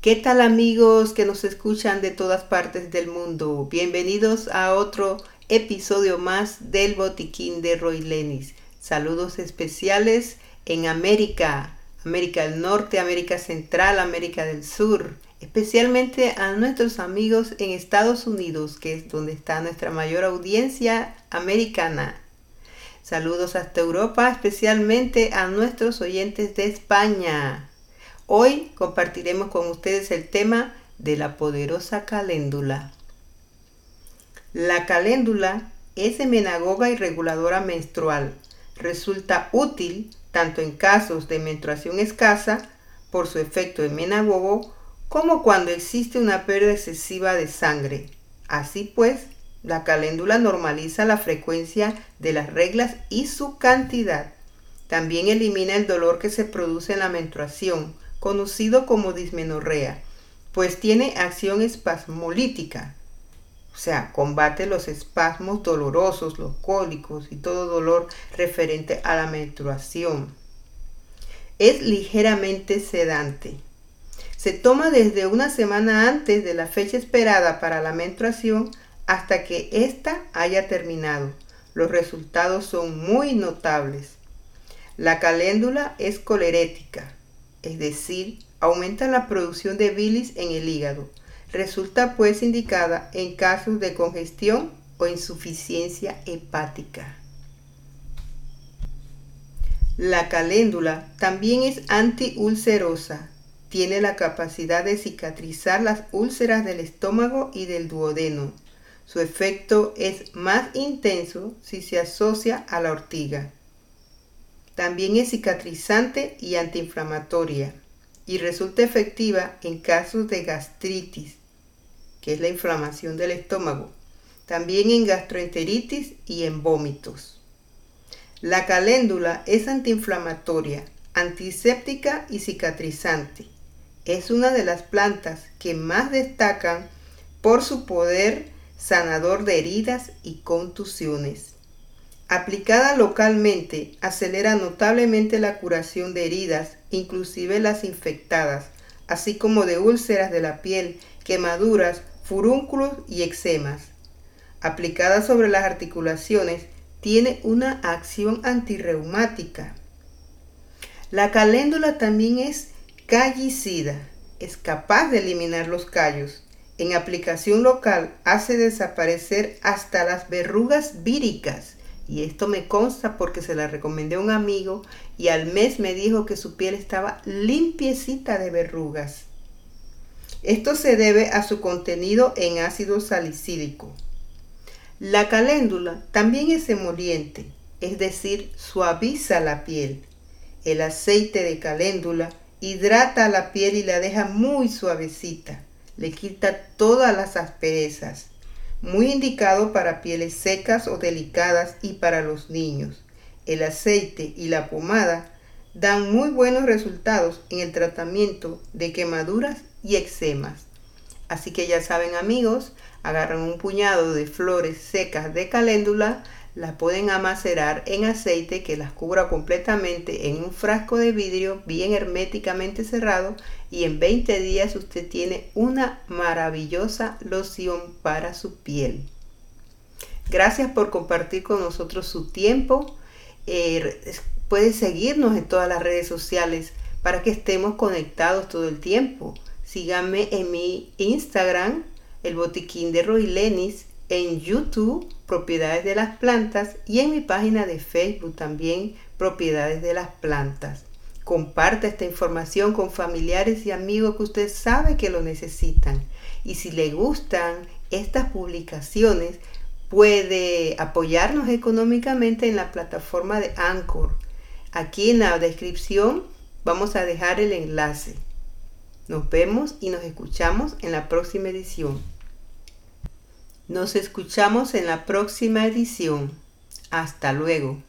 [0.00, 3.66] ¿Qué tal amigos que nos escuchan de todas partes del mundo?
[3.68, 5.16] Bienvenidos a otro
[5.48, 8.54] episodio más del Botiquín de Roy Lenis.
[8.80, 17.00] Saludos especiales en América, América del Norte, América Central, América del Sur, especialmente a nuestros
[17.00, 22.20] amigos en Estados Unidos, que es donde está nuestra mayor audiencia americana.
[23.02, 27.67] Saludos hasta Europa, especialmente a nuestros oyentes de España.
[28.30, 32.92] Hoy compartiremos con ustedes el tema de la poderosa caléndula.
[34.52, 38.34] La caléndula es emenagoga y reguladora menstrual.
[38.76, 42.68] Resulta útil tanto en casos de menstruación escasa
[43.10, 44.74] por su efecto emenagogo
[45.08, 48.10] como cuando existe una pérdida excesiva de sangre.
[48.46, 49.20] Así pues,
[49.62, 54.34] la caléndula normaliza la frecuencia de las reglas y su cantidad.
[54.86, 60.02] También elimina el dolor que se produce en la menstruación, conocido como dismenorrea,
[60.52, 62.94] pues tiene acción espasmolítica,
[63.78, 70.34] o sea, combate los espasmos dolorosos, los cólicos y todo dolor referente a la menstruación.
[71.60, 73.56] Es ligeramente sedante.
[74.36, 78.72] Se toma desde una semana antes de la fecha esperada para la menstruación
[79.06, 81.32] hasta que ésta haya terminado.
[81.74, 84.14] Los resultados son muy notables.
[84.96, 87.14] La caléndula es colerética,
[87.62, 91.08] es decir, aumenta la producción de bilis en el hígado.
[91.52, 97.16] Resulta pues indicada en casos de congestión o insuficiencia hepática.
[99.96, 103.30] La caléndula también es antiulcerosa.
[103.68, 108.52] Tiene la capacidad de cicatrizar las úlceras del estómago y del duodeno.
[109.06, 113.50] Su efecto es más intenso si se asocia a la ortiga.
[114.78, 117.74] También es cicatrizante y antiinflamatoria
[118.26, 121.34] y resulta efectiva en casos de gastritis,
[122.20, 123.90] que es la inflamación del estómago,
[124.46, 127.40] también en gastroenteritis y en vómitos.
[128.40, 133.46] La caléndula es antiinflamatoria, antiséptica y cicatrizante.
[134.04, 136.88] Es una de las plantas que más destacan
[137.40, 138.46] por su poder
[138.78, 141.57] sanador de heridas y contusiones.
[142.30, 148.66] Aplicada localmente, acelera notablemente la curación de heridas, inclusive las infectadas,
[149.06, 153.80] así como de úlceras de la piel, quemaduras, furúnculos y eczemas.
[154.60, 156.66] Aplicada sobre las articulaciones,
[157.00, 159.74] tiene una acción antirreumática.
[161.10, 162.68] La caléndula también es
[163.06, 164.06] callicida,
[164.38, 166.44] es capaz de eliminar los callos.
[166.76, 171.77] En aplicación local hace desaparecer hasta las verrugas víricas
[172.08, 174.82] y esto me consta porque se la recomendé a un amigo
[175.18, 179.24] y al mes me dijo que su piel estaba limpiecita de verrugas.
[180.42, 183.92] Esto se debe a su contenido en ácido salicílico.
[185.00, 187.44] La caléndula también es emoliente,
[187.82, 190.02] es decir, suaviza la piel.
[190.64, 192.30] El aceite de caléndula
[192.60, 195.62] hidrata la piel y la deja muy suavecita,
[195.96, 198.26] le quita todas las asperezas
[198.82, 203.02] muy indicado para pieles secas o delicadas y para los niños.
[203.46, 205.30] El aceite y la pomada
[205.74, 210.66] dan muy buenos resultados en el tratamiento de quemaduras y eczemas.
[211.28, 212.72] Así que ya saben amigos,
[213.02, 216.24] agarran un puñado de flores secas de caléndula,
[216.54, 221.92] las pueden amacerar en aceite que las cubra completamente en un frasco de vidrio bien
[221.92, 223.36] herméticamente cerrado
[223.70, 229.04] y en 20 días usted tiene una maravillosa loción para su piel.
[230.30, 232.96] Gracias por compartir con nosotros su tiempo.
[233.46, 234.00] Eh,
[234.48, 236.72] puede seguirnos en todas las redes sociales
[237.02, 239.34] para que estemos conectados todo el tiempo.
[239.64, 241.84] Síganme en mi Instagram,
[242.22, 247.66] el botiquín de Roy Lenis, en YouTube, Propiedades de las Plantas, y en mi página
[247.66, 250.84] de Facebook también, Propiedades de las Plantas.
[251.24, 256.02] Comparte esta información con familiares y amigos que usted sabe que lo necesitan.
[256.42, 259.38] Y si le gustan estas publicaciones,
[259.90, 264.16] puede apoyarnos económicamente en la plataforma de Anchor.
[264.72, 266.24] Aquí en la descripción
[266.64, 268.14] vamos a dejar el enlace.
[269.06, 272.00] Nos vemos y nos escuchamos en la próxima edición.
[273.68, 276.32] Nos escuchamos en la próxima edición.
[276.90, 277.82] Hasta luego.